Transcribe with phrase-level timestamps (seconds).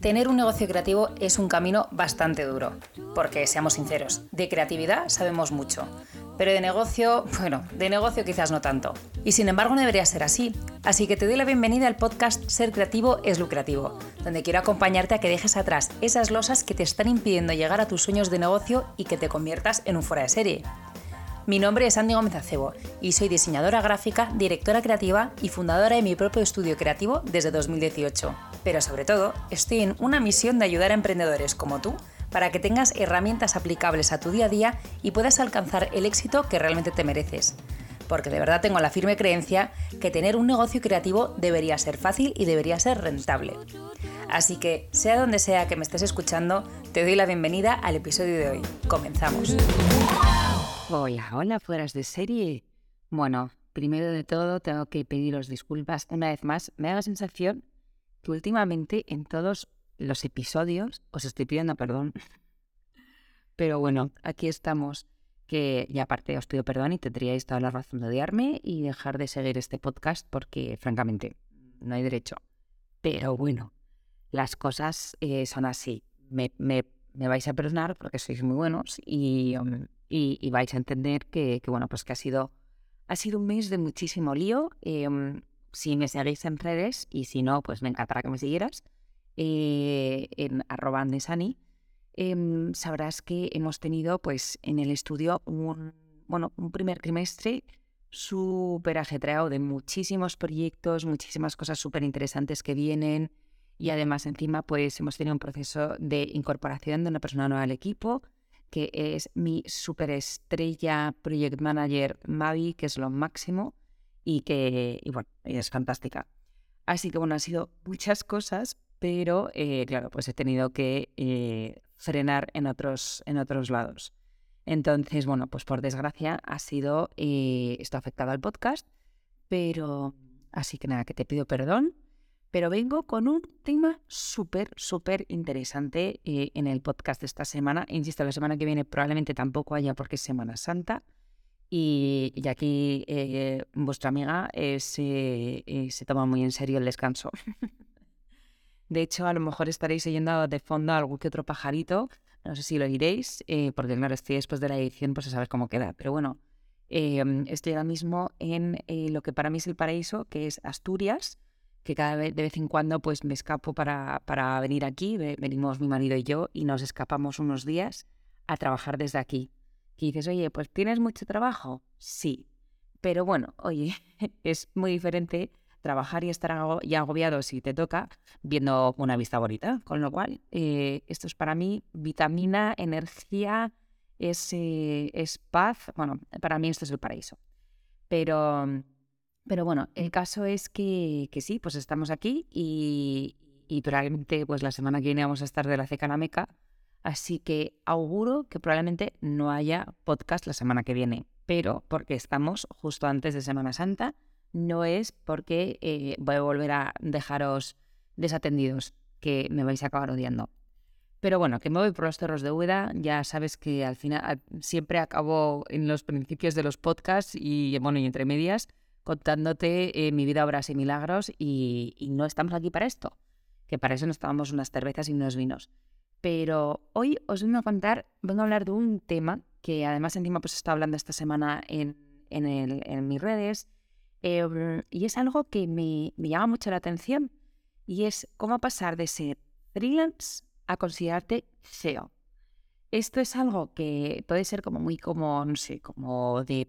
[0.00, 2.74] Tener un negocio creativo es un camino bastante duro,
[3.14, 5.86] porque seamos sinceros, de creatividad sabemos mucho,
[6.38, 8.94] pero de negocio, bueno, de negocio quizás no tanto.
[9.24, 10.52] Y sin embargo no debería ser así,
[10.84, 15.14] así que te doy la bienvenida al podcast Ser Creativo es Lucrativo, donde quiero acompañarte
[15.14, 18.38] a que dejes atrás esas losas que te están impidiendo llegar a tus sueños de
[18.38, 20.62] negocio y que te conviertas en un fuera de serie.
[21.44, 26.02] Mi nombre es Andy Gómez Acebo y soy diseñadora gráfica, directora creativa y fundadora de
[26.02, 28.32] mi propio estudio creativo desde 2018.
[28.62, 31.94] Pero sobre todo, estoy en una misión de ayudar a emprendedores como tú
[32.30, 36.48] para que tengas herramientas aplicables a tu día a día y puedas alcanzar el éxito
[36.48, 37.56] que realmente te mereces.
[38.06, 42.32] Porque de verdad tengo la firme creencia que tener un negocio creativo debería ser fácil
[42.36, 43.54] y debería ser rentable.
[44.30, 48.38] Así que, sea donde sea que me estés escuchando, te doy la bienvenida al episodio
[48.38, 48.62] de hoy.
[48.86, 49.56] Comenzamos.
[50.94, 52.64] Hola, hola, fueras de serie.
[53.08, 56.70] Bueno, primero de todo tengo que pediros disculpas una vez más.
[56.76, 57.64] Me da la sensación
[58.20, 62.12] que últimamente en todos los episodios os estoy pidiendo perdón.
[63.56, 65.06] Pero bueno, aquí estamos.
[65.46, 69.16] Que y aparte os pido perdón y tendríais toda la razón de odiarme y dejar
[69.16, 71.38] de seguir este podcast porque francamente
[71.80, 72.36] no hay derecho.
[73.00, 73.72] Pero bueno,
[74.30, 76.04] las cosas eh, son así.
[76.28, 80.76] Me, me, me, vais a perdonar porque sois muy buenos y, um, y, vais a
[80.76, 82.50] entender que, bueno, pues que ha sido,
[83.08, 84.70] ha sido un mes de muchísimo lío.
[84.82, 85.40] Em,
[85.72, 88.84] si me seguís en redes y si no, pues me encantará que me siguieras
[89.38, 91.56] eh, en arroba andesani,
[92.12, 95.94] em, sabrás que hemos tenido pues en el estudio un,
[96.28, 97.64] bueno, un primer trimestre
[98.10, 103.30] súper ajetreado de muchísimos proyectos, muchísimas cosas súper interesantes que vienen
[103.78, 107.70] y además encima pues hemos tenido un proceso de incorporación de una persona nueva al
[107.70, 108.20] equipo
[108.72, 113.74] que es mi superestrella project manager Mavi, que es lo máximo
[114.24, 116.26] y que, y bueno, es fantástica.
[116.86, 121.82] Así que bueno, han sido muchas cosas, pero eh, claro, pues he tenido que eh,
[121.98, 124.14] frenar en otros, en otros lados.
[124.64, 128.88] Entonces, bueno, pues por desgracia ha sido, eh, esto afectado al podcast,
[129.48, 130.14] pero
[130.50, 131.94] así que nada, que te pido perdón
[132.52, 137.86] pero vengo con un tema súper, súper interesante eh, en el podcast de esta semana.
[137.88, 141.02] Insisto, la semana que viene probablemente tampoco haya porque es Semana Santa.
[141.70, 147.30] Y, aquí eh, vuestra amiga eh, se, toma muy en serio el descanso.
[148.90, 152.10] de hecho, a lo mejor estaréis oyendo de fondo algún que otro pajarito.
[152.44, 153.42] No sé si lo oiréis,
[153.74, 155.94] porque claro, estoy después de la edición, pues a saber cómo queda.
[155.94, 156.36] Pero bueno,
[156.90, 161.38] estoy ahora mismo en lo que para mí es el paraíso, que es Asturias
[161.82, 165.80] que cada vez de vez en cuando pues me escapo para, para venir aquí, venimos
[165.80, 168.06] mi marido y yo y nos escapamos unos días
[168.46, 169.50] a trabajar desde aquí.
[169.96, 172.46] Y dices, oye, pues tienes mucho trabajo, sí,
[173.00, 173.94] pero bueno, oye,
[174.44, 175.50] es muy diferente
[175.82, 178.08] trabajar y estar ya agobiado si te toca
[178.42, 183.72] viendo una vista bonita, con lo cual eh, esto es para mí vitamina, energía,
[184.18, 187.36] es, eh, es paz, bueno, para mí esto es el paraíso.
[188.08, 188.66] Pero
[189.46, 193.36] pero bueno, el caso es que, que sí, pues estamos aquí y,
[193.68, 196.48] y, probablemente pues la semana que viene vamos a estar de la ceca meca.
[197.02, 202.68] Así que auguro que probablemente no haya podcast la semana que viene, pero porque estamos
[202.70, 204.14] justo antes de Semana Santa,
[204.52, 207.76] no es porque eh, voy a volver a dejaros
[208.16, 210.48] desatendidos, que me vais a acabar odiando.
[211.18, 214.40] Pero bueno, que me voy por los cerros de Úbeda, ya sabes que al final
[214.60, 218.68] siempre acabo en los principios de los podcasts y bueno, y entre medias
[219.04, 223.16] contándote eh, mi vida, obras y milagros y, no estamos aquí para esto,
[223.66, 225.70] que para eso nos tomamos unas cervezas y unos vinos.
[226.20, 230.40] Pero hoy os vengo a contar, vengo a hablar de un tema que además encima
[230.40, 231.96] pues está hablando esta semana en,
[232.30, 233.68] en, el, en mis redes
[234.22, 237.32] em, y es algo que me, me llama mucho la atención
[237.86, 239.38] y es cómo pasar de ser
[239.72, 242.12] freelance a considerarte CEO.
[242.90, 246.68] Esto es algo que puede ser como muy como, no sé, como de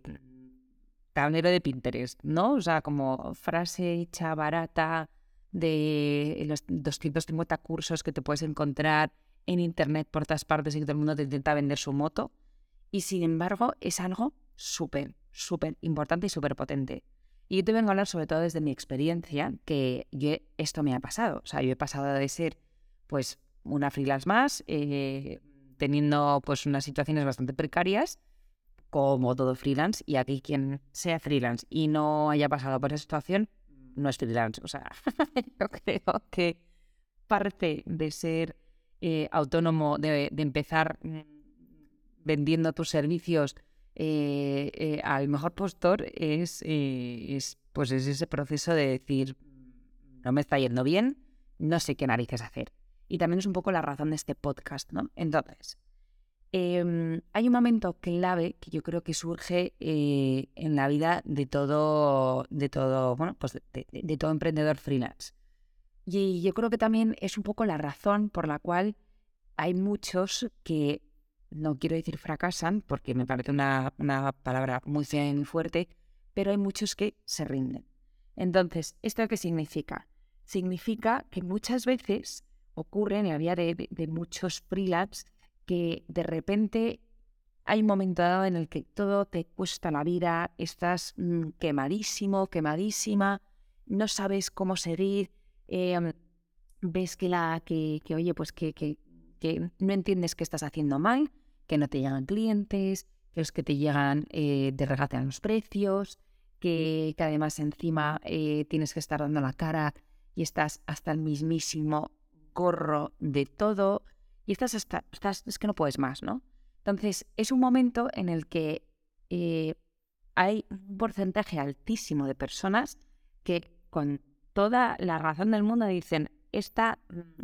[1.13, 2.53] tablero de Pinterest, ¿no?
[2.53, 5.09] O sea, como frase hecha barata
[5.51, 9.13] de los 250 cursos que te puedes encontrar
[9.45, 12.31] en internet por todas partes y que todo el mundo te intenta vender su moto.
[12.91, 17.03] Y sin embargo, es algo súper, súper importante y súper potente.
[17.49, 20.07] Y yo te vengo a hablar sobre todo desde mi experiencia, que
[20.57, 21.41] esto me ha pasado.
[21.43, 22.57] O sea, yo he pasado de ser,
[23.07, 25.39] pues, una freelance más, eh,
[25.77, 28.19] teniendo, pues, unas situaciones bastante precarias,
[28.93, 33.49] como todo freelance, y aquí quien sea freelance y no haya pasado por esa situación,
[33.95, 34.61] no es freelance.
[34.63, 34.91] O sea,
[35.59, 36.61] yo creo que
[37.25, 38.55] parte de ser
[39.01, 41.21] eh, autónomo, de, empezar mm,
[42.23, 43.55] vendiendo tus servicios
[43.95, 49.35] eh, eh, al mejor postor, es, es, pues es ese proceso de decir,
[50.23, 51.17] no me está yendo bien,
[51.57, 52.71] no sé qué narices hacer.
[53.07, 55.09] Y también es un poco la razón de este podcast, ¿no?
[55.15, 55.79] Entonces,
[56.53, 61.45] em, hay un momento clave que yo creo que surge eh, en la vida de
[61.45, 65.33] todo, de todo, bueno, pues de, todo emprendedor freelance.
[66.05, 68.95] Y yo creo que también es un poco la razón por la cual
[69.57, 71.01] hay muchos que,
[71.49, 73.91] no quiero decir fracasan, porque me parece una,
[74.43, 75.05] palabra muy
[75.45, 75.89] fuerte,
[76.33, 77.85] pero hay muchos que se rinden.
[78.35, 80.07] Entonces, ¿esto qué significa?
[80.45, 82.43] Significa que muchas veces
[82.75, 85.25] ocurre en la vida de, muchos freelance
[85.65, 86.99] que de repente
[87.65, 92.47] hay un momento dado en el que todo te cuesta la vida, estás mm, quemadísimo,
[92.47, 93.41] quemadísima,
[93.85, 95.31] no sabes cómo seguir,
[95.67, 96.11] em,
[96.81, 98.97] ves que la que, oye, pues que, que,
[99.79, 101.31] no entiendes qué estás haciendo mal,
[101.67, 106.19] que no te llegan clientes, que los que te llegan eh, te regatean los precios,
[106.59, 109.93] que, además encima eh, tienes que estar dando la cara
[110.33, 112.11] y estás hasta el mismísimo
[112.53, 114.03] gorro de todo
[114.45, 116.41] y estás hasta, estás, es que no puedes más, ¿no?
[116.79, 118.85] Entonces es un momento en el que
[119.29, 119.75] eh,
[120.35, 122.97] hay un porcentaje altísimo de personas
[123.43, 124.21] que con
[124.53, 127.43] toda la razón del mundo dicen, esta mm,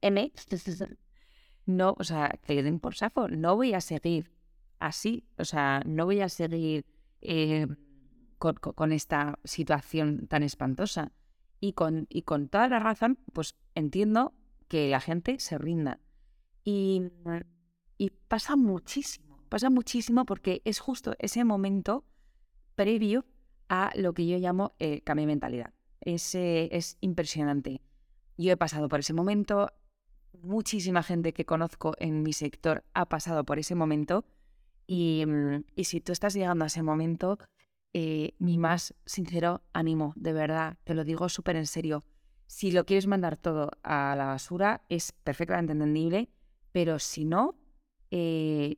[0.00, 0.32] M,
[1.66, 4.32] no, o sea, que den por safo, no voy a seguir
[4.80, 6.84] así, o sea, no voy a seguir
[7.20, 7.68] eh,
[8.38, 11.12] con, esta situación tan espantosa.
[11.60, 14.34] Y con, y con toda la razón, pues entiendo
[14.72, 16.00] que la gente se rinda.
[16.64, 17.10] Y,
[18.26, 22.06] pasa muchísimo, pasa muchísimo porque es justo ese momento
[22.74, 23.26] previo
[23.68, 25.74] a lo que yo llamo el cambio de mentalidad.
[26.00, 27.82] Es, es impresionante.
[28.38, 29.68] Yo he pasado por ese momento,
[30.40, 34.24] muchísima gente que conozco en mi sector ha pasado por ese momento
[34.86, 35.22] y,
[35.76, 37.38] y si tú estás llegando a ese momento,
[37.92, 42.02] eh, mi más sincero ánimo, de verdad, te lo digo súper en serio.
[42.52, 46.28] Si lo quieres mandar todo a la basura, es perfectamente entendible,
[46.70, 47.56] pero si no,
[48.10, 48.76] eh,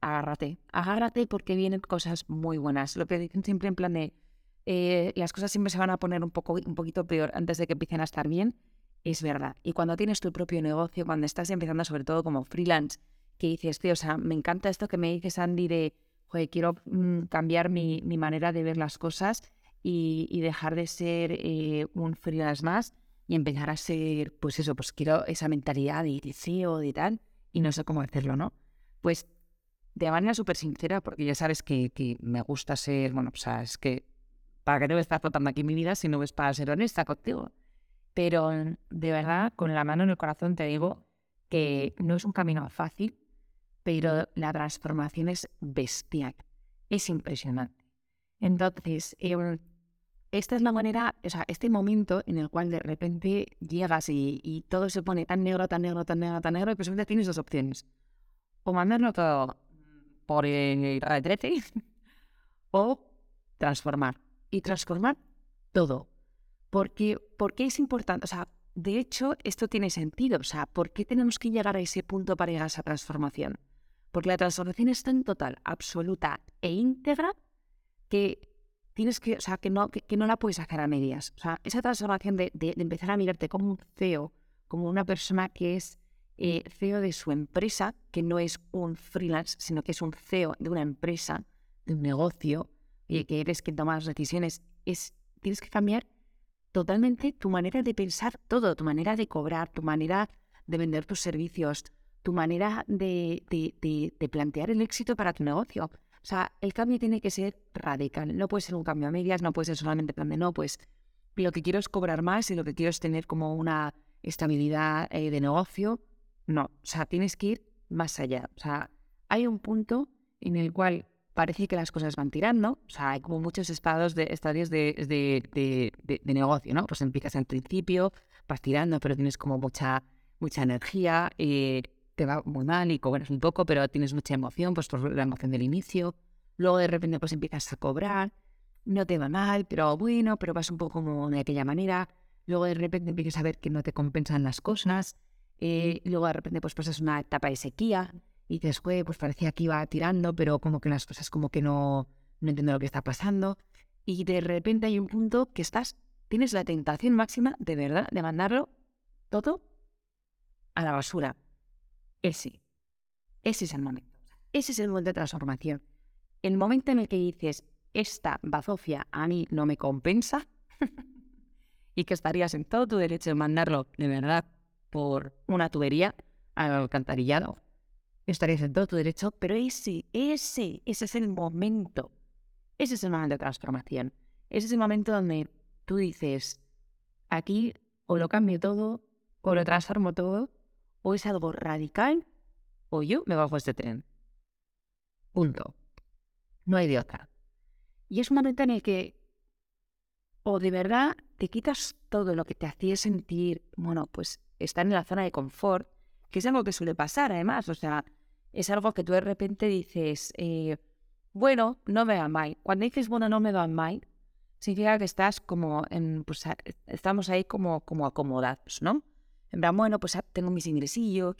[0.00, 2.96] agárrate, agárrate porque vienen cosas muy buenas.
[2.96, 4.12] Lo que dicen siempre en plan de
[4.66, 7.68] eh, las cosas siempre se van a poner un, poco, un poquito peor antes de
[7.68, 8.56] que empiecen a estar bien,
[9.04, 9.56] es verdad.
[9.62, 12.98] Y cuando tienes tu propio negocio, cuando estás empezando sobre todo como freelance,
[13.38, 15.94] que dices, tío, o sea, me encanta esto que me dices, Andy, de
[16.50, 19.42] quiero mm, cambiar mi, manera de ver las cosas
[19.82, 22.94] y, dejar de ser eh, un freelance más
[23.26, 27.20] y empezar a ser, pues eso, pues quiero esa mentalidad de CEO, de tal,
[27.52, 28.52] y no sé cómo hacerlo, ¿no?
[29.00, 29.26] Pues
[29.94, 33.78] de manera súper sincera, porque ya sabes que, que, me gusta ser, bueno, sea, es
[33.78, 34.04] que,
[34.64, 37.04] ¿para qué te voy a estar aquí mi vida si no es para ser honesta
[37.04, 37.50] contigo?
[38.14, 41.04] Pero de verdad, con la mano en el corazón te digo
[41.48, 43.16] que no es un camino fácil,
[43.82, 46.34] pero la transformación es bestial,
[46.88, 47.84] es impresionante.
[48.40, 49.58] Entonces, em,
[50.32, 54.64] esta es la manera, o sea, este momento en el cual de repente llegas y,
[54.68, 57.36] todo se pone tan negro, tan negro, tan negro, tan negro, y pues tienes dos
[57.36, 57.86] opciones.
[58.64, 59.58] O mandarlo todo
[60.24, 61.62] por el retrete
[62.70, 62.98] o
[63.58, 64.18] transformar.
[64.50, 65.18] Y transformar
[65.72, 66.08] todo.
[66.70, 70.38] Porque, porque es importante, o sea, de hecho, esto tiene sentido.
[70.38, 73.58] O sea, ¿por qué tenemos que llegar a ese punto para llegar a esa transformación?
[74.10, 77.34] Porque la transformación es tan total, absoluta e íntegra
[78.08, 78.51] que
[78.94, 81.32] tienes que, o sea, que no, que, no la puedes hacer a medias.
[81.36, 84.32] O sea, esa transformación de, empezar a mirarte como un CEO,
[84.68, 85.98] como una persona que es
[86.38, 90.54] eh, CEO de su empresa, que no es un freelance, sino que es un CEO
[90.58, 91.44] de una empresa,
[91.86, 92.68] de un negocio,
[93.08, 96.06] y que eres quien toma las decisiones, es, tienes que cambiar
[96.72, 100.28] totalmente tu manera de pensar todo, tu manera de cobrar, tu manera
[100.66, 101.84] de vender tus servicios,
[102.22, 103.42] tu manera de,
[104.30, 105.90] plantear el éxito para tu negocio.
[106.22, 108.36] O sea, el cambio tiene que ser radical.
[108.36, 110.78] No puede ser un cambio a medias, no puede ser solamente plan de no, pues
[111.36, 115.08] lo que quiero es cobrar más y lo que quiero es tener como una estabilidad
[115.10, 116.00] eh, de negocio.
[116.46, 118.50] No, o sea, tienes que ir más allá.
[118.56, 118.90] O sea,
[119.28, 120.08] hay un punto
[120.40, 122.78] en el cual parece que las cosas van tirando.
[122.86, 124.94] O sea, hay como muchos estados de, estadios de,
[125.52, 126.86] de, negocio, ¿no?
[126.86, 128.12] Pues empiezas al principio,
[128.46, 130.02] vas tirando, pero tienes como mucha,
[130.38, 131.30] mucha energía.
[131.38, 131.82] Eh,
[132.14, 135.22] te va muy mal y cobras un poco, pero tienes mucha emoción, pues por la
[135.22, 136.14] emoción del inicio.
[136.56, 138.32] Luego de repente pues empiezas a cobrar,
[138.84, 142.08] no te va mal, pero bueno, pero vas un poco como de aquella manera.
[142.46, 145.16] Luego de repente empiezas a ver que no te compensan las cosas.
[145.58, 148.12] Eh, luego de repente pues pasas una etapa de sequía
[148.48, 152.08] y dices, pues parecía que iba tirando, pero como que las cosas como que no,
[152.40, 153.56] no entiendo lo que está pasando.
[154.04, 155.96] Y de repente hay un punto que estás,
[156.28, 158.68] tienes la tentación máxima de verdad de mandarlo
[159.30, 159.62] todo
[160.74, 161.36] a la basura.
[162.22, 162.62] Ese.
[163.42, 164.10] Ese es el momento.
[164.52, 165.82] Ese es el momento de transformación.
[166.42, 167.64] El momento en el que dices,
[167.94, 170.46] esta bazofia a mí no me compensa,
[171.94, 174.44] y que estarías en todo tu derecho de mandarlo de verdad
[174.90, 176.14] por una tubería
[176.54, 177.58] al alcantarillado.
[178.26, 182.12] Estarías en todo tu derecho, pero ese, ese, ese es el momento.
[182.78, 184.12] Ese es el momento de transformación.
[184.48, 185.48] Ese es el momento donde
[185.84, 186.60] tú dices,
[187.30, 187.74] aquí
[188.06, 189.04] o lo cambio todo,
[189.40, 190.50] o lo transformo todo,
[191.02, 192.26] o es algo radical,
[192.88, 194.04] o yo me bajo este tren.
[195.32, 195.74] Punto.
[196.64, 197.28] No hay de otra.
[198.08, 199.16] Y es un momento en el que
[200.42, 204.92] o de verdad te quitas todo lo que te hacía sentir, bueno, pues estar en
[204.92, 205.88] la zona de confort,
[206.30, 208.04] que es algo que suele pasar además, o sea,
[208.52, 210.76] es algo que tú de repente dices, eh,
[211.32, 212.58] bueno, no me va mal.
[212.62, 214.06] Cuando dices, bueno, no me va mal,
[214.58, 216.42] significa que estás como en, pues
[216.86, 219.02] estamos ahí como, como acomodados, ¿no?
[219.52, 221.36] En plan, bueno, pues tengo mis ingresillos,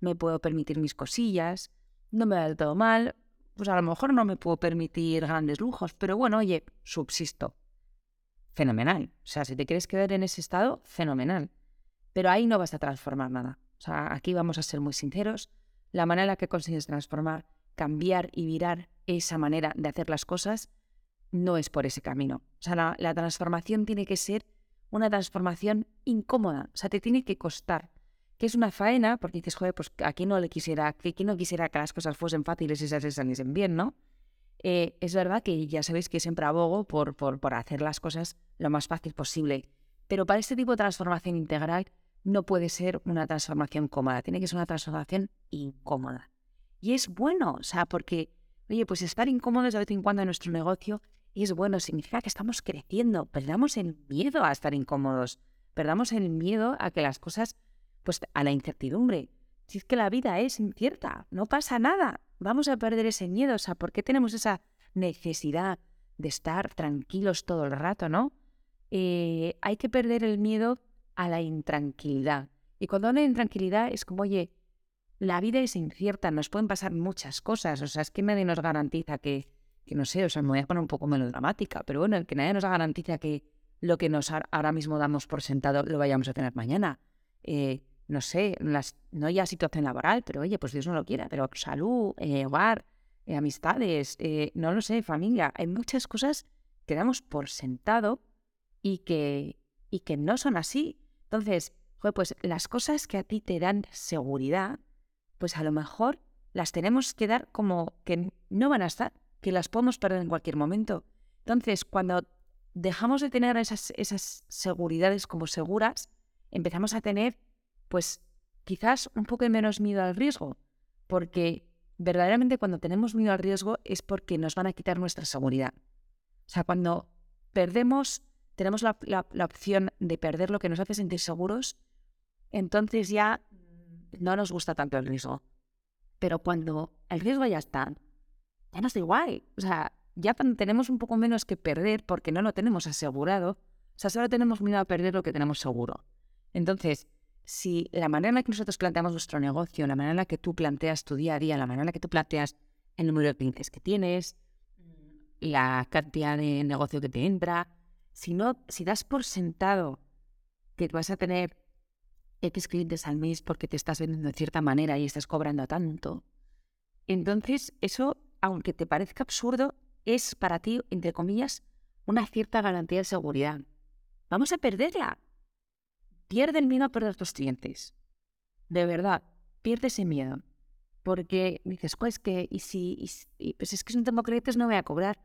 [0.00, 1.70] me puedo permitir mis cosillas,
[2.10, 3.14] no me va del todo mal,
[3.54, 7.54] pues a lo mejor no me puedo permitir grandes lujos, pero bueno, oye, subsisto.
[8.54, 9.12] Fenomenal.
[9.18, 11.50] O sea, si te quieres quedar en ese estado, fenomenal.
[12.12, 13.58] Pero ahí no vas a transformar nada.
[13.78, 15.50] O sea, aquí vamos a ser muy sinceros.
[15.92, 20.24] La manera en la que consigues transformar, cambiar y virar esa manera de hacer las
[20.24, 20.68] cosas
[21.30, 22.36] no es por ese camino.
[22.36, 24.44] O sea, la transformación tiene que ser
[24.92, 26.70] una transformación incómoda.
[26.72, 27.90] O sea, te tiene que costar
[28.38, 31.68] que es una faena, porque dices, joder, pues aquí no le quisiera, aquí no quisiera
[31.68, 33.94] que las cosas fuesen fáciles y se saliesen bien, ¿no?
[34.64, 38.36] Eh, es verdad que ya sabéis que siempre abogo por, por, por hacer las cosas
[38.58, 39.68] lo más fácil posible,
[40.08, 41.86] pero para este tipo de transformación integral
[42.24, 46.30] no puede ser una transformación cómoda, tiene que ser una transformación incómoda.
[46.80, 48.28] Y es bueno, o sea, porque,
[48.68, 51.00] oye, pues estar incómodos de vez en cuando en nuestro negocio
[51.34, 55.38] es bueno, significa que estamos creciendo, perdamos el miedo a estar incómodos,
[55.74, 57.56] perdamos el miedo a que las cosas
[58.02, 59.30] pues a la incertidumbre.
[59.66, 63.54] Si es que la vida es incierta, no pasa nada, vamos a perder ese miedo.
[63.54, 64.60] O sea, ¿por qué tenemos esa
[64.94, 65.78] necesidad
[66.18, 68.32] de estar tranquilos todo el rato, no?
[68.90, 70.78] Eh, hay que perder el miedo
[71.14, 72.50] a la intranquilidad.
[72.78, 74.50] Y cuando hablo de intranquilidad es como, oye,
[75.18, 77.80] la vida es incierta, nos pueden pasar muchas cosas.
[77.80, 79.48] O sea, es que nadie nos garantiza que,
[79.84, 82.34] que no sé, o sea, me voy a poner un poco melodramática, pero bueno, que
[82.34, 83.44] nadie nos garantiza que
[83.80, 87.00] lo que nos ahora mismo damos por sentado lo vayamos a tener mañana.
[87.42, 88.56] Eh, no sé,
[89.10, 92.84] no ya situación laboral, pero oye, pues Dios no lo quiera, pero salud, eh, hogar,
[93.26, 96.46] eh, amistades, eh, no lo sé, familia, hay muchas cosas
[96.86, 98.20] que damos por sentado
[98.82, 99.58] y que,
[99.90, 100.98] y que no son así.
[101.24, 101.72] Entonces,
[102.14, 104.80] pues las cosas que a ti te dan seguridad,
[105.38, 106.18] pues a lo mejor
[106.52, 110.28] las tenemos que dar como que no van a estar, que las podemos perder en
[110.28, 111.04] cualquier momento.
[111.40, 112.24] Entonces, cuando
[112.72, 116.08] dejamos de tener esas, esas seguridades como seguras,
[116.50, 117.38] empezamos a tener
[117.88, 118.22] pues
[118.64, 120.56] quizás un poco menos miedo al riesgo,
[121.06, 121.66] porque
[121.98, 125.74] verdaderamente cuando tenemos miedo al riesgo es porque nos van a quitar nuestra seguridad.
[126.46, 127.08] O sea, cuando
[127.52, 128.22] perdemos,
[128.54, 128.96] tenemos la,
[129.44, 131.76] opción de perder lo que nos hace sentir seguros,
[132.50, 133.42] entonces ya
[134.18, 135.42] no nos gusta tanto el riesgo.
[136.18, 137.92] Pero cuando el riesgo ya está,
[138.72, 139.44] ya nos da igual.
[139.56, 143.52] O sea, ya tenemos un poco menos que perder porque no lo tenemos asegurado.
[143.52, 146.04] O sea, solo tenemos miedo a perder lo que tenemos seguro.
[146.52, 147.06] Entonces,
[147.44, 150.38] si la manera en la que nosotros planteamos nuestro negocio, la manera en la que
[150.38, 152.56] tú planteas tu día a día, la manera en la que tú planteas
[152.96, 154.36] el número de clientes que tienes,
[155.40, 157.68] la cantidad de negocio que te entra,
[158.12, 159.98] si no, si das por sentado
[160.76, 161.56] que vas a tener
[162.42, 166.24] X clientes al mes porque te estás vendiendo de cierta manera y estás cobrando tanto,
[167.06, 171.62] entonces eso, aunque te parezca absurdo, es para ti, entre comillas,
[172.04, 173.60] una cierta garantía de seguridad.
[174.28, 175.18] Vamos a perderla
[176.32, 177.92] Pierde el miedo a perder tus clientes.
[178.70, 179.22] De verdad,
[179.60, 180.38] pierde ese miedo.
[181.02, 183.04] Porque dices, pues que, y si,
[183.58, 185.22] pues es que si no tengo clientes no voy a cobrar.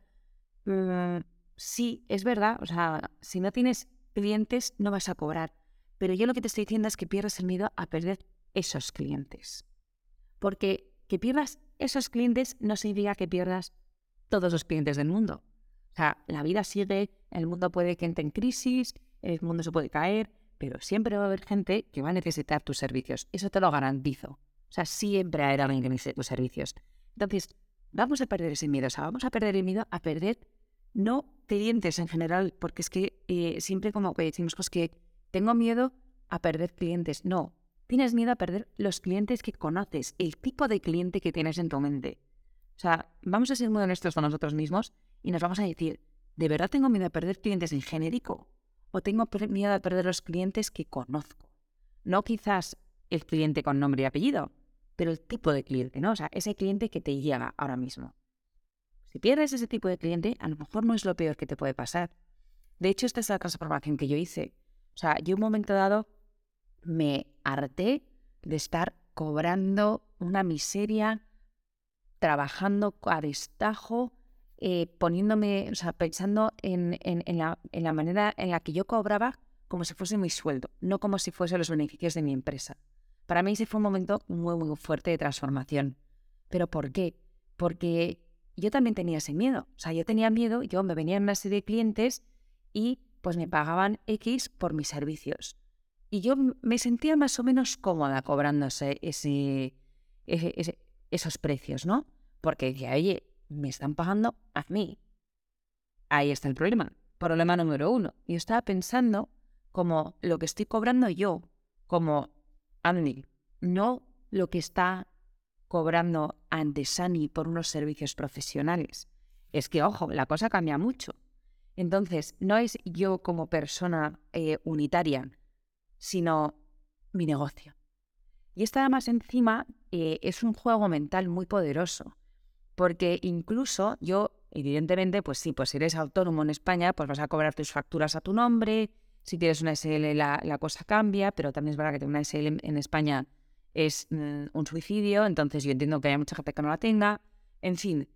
[0.66, 1.20] Mm,
[1.56, 2.58] sí, es verdad.
[2.60, 5.54] O sea, si no tienes clientes no vas a cobrar.
[5.96, 8.18] Pero yo lo que te estoy diciendo es que pierdes el miedo a perder
[8.52, 9.64] esos clientes.
[10.38, 13.72] Porque que pierdas esos clientes no significa que pierdas
[14.28, 15.42] todos los clientes del mundo.
[15.92, 19.72] O sea, la vida sigue, el mundo puede que entre en crisis, el mundo se
[19.72, 23.28] puede caer, pero siempre va a haber gente que va a necesitar tus servicios.
[23.32, 24.38] Eso te lo garantizo.
[24.68, 26.74] O sea, siempre habrá alguien que necesite tus servicios.
[27.16, 27.48] Entonces,
[27.90, 28.88] vamos a perder ese miedo.
[28.88, 30.38] O sea, vamos a perder el miedo a perder
[30.94, 34.90] no clientes en general, porque es que eh, siempre como que decimos pues que
[35.30, 35.92] tengo miedo
[36.28, 37.24] a perder clientes.
[37.24, 37.54] No,
[37.88, 41.68] tienes miedo a perder los clientes que conoces, el tipo de cliente que tienes en
[41.68, 42.18] tu mente.
[42.76, 44.92] O sea, vamos a ser muy honestos con nosotros mismos
[45.24, 45.98] y nos vamos a decir,
[46.36, 48.46] ¿de verdad tengo miedo a perder clientes en genérico?
[48.90, 51.50] o tengo miedo de perder los clientes que conozco.
[52.04, 52.76] No quizás
[53.10, 54.52] el cliente con nombre y apellido,
[54.96, 56.12] pero el tipo de cliente, ¿no?
[56.12, 58.14] O sea, ese cliente que te llega ahora mismo.
[59.06, 61.56] Si pierdes ese tipo de cliente, a lo mejor no es lo peor que te
[61.56, 62.10] puede pasar.
[62.78, 64.54] De hecho, esta es la transformación que yo hice.
[64.94, 66.08] sea, yo un momento dado
[66.82, 68.02] me harté
[68.42, 71.26] de estar cobrando una miseria,
[72.18, 74.12] trabajando a destajo,
[74.58, 79.38] eh, poniéndome, o sea, pensando en, la, en la manera en la que yo cobraba
[79.68, 82.76] como si fuese mi sueldo, no como si fuesen los beneficios de mi empresa.
[83.26, 85.96] Para mí ese fue un momento muy, muy fuerte de transformación.
[86.48, 87.14] ¿Pero por qué?
[87.56, 88.20] Porque
[88.56, 89.68] yo también tenía ese miedo.
[89.76, 92.22] O sea, yo tenía miedo, yo me venían una serie de clientes
[92.72, 95.56] y pues me pagaban X por mis servicios.
[96.10, 98.98] Y yo me sentía más o menos cómoda cobrándose
[101.10, 102.06] esos precios, ¿no?
[102.40, 104.98] Porque decía, oye, me están pagando a mí.
[106.08, 106.92] Ahí está el problema.
[107.18, 108.14] Problema número uno.
[108.26, 109.28] Yo estaba pensando
[109.72, 111.42] como lo que estoy cobrando yo,
[111.86, 112.30] como
[112.82, 113.26] Andy,
[113.60, 115.08] no lo que está
[115.66, 119.08] cobrando Andesani por unos servicios profesionales.
[119.52, 121.12] Es que, ojo, la cosa cambia mucho.
[121.76, 125.30] Entonces, no es yo como persona eh, unitaria,
[125.98, 126.54] sino
[127.12, 127.74] mi negocio.
[128.54, 132.16] Y esta más encima eh, es un juego mental muy poderoso,
[132.74, 137.28] porque incluso yo, evidentemente, pues sí, pues si eres autónomo en España, pues vas a
[137.28, 138.90] cobrar tus facturas a tu nombre,
[139.22, 142.24] si tienes una SL la, la cosa cambia, pero también es verdad que tener una
[142.24, 143.26] SL en España
[143.74, 147.20] es mm, un suicidio, entonces yo entiendo que hay mucha gente que no la tenga,
[147.62, 148.08] en fin.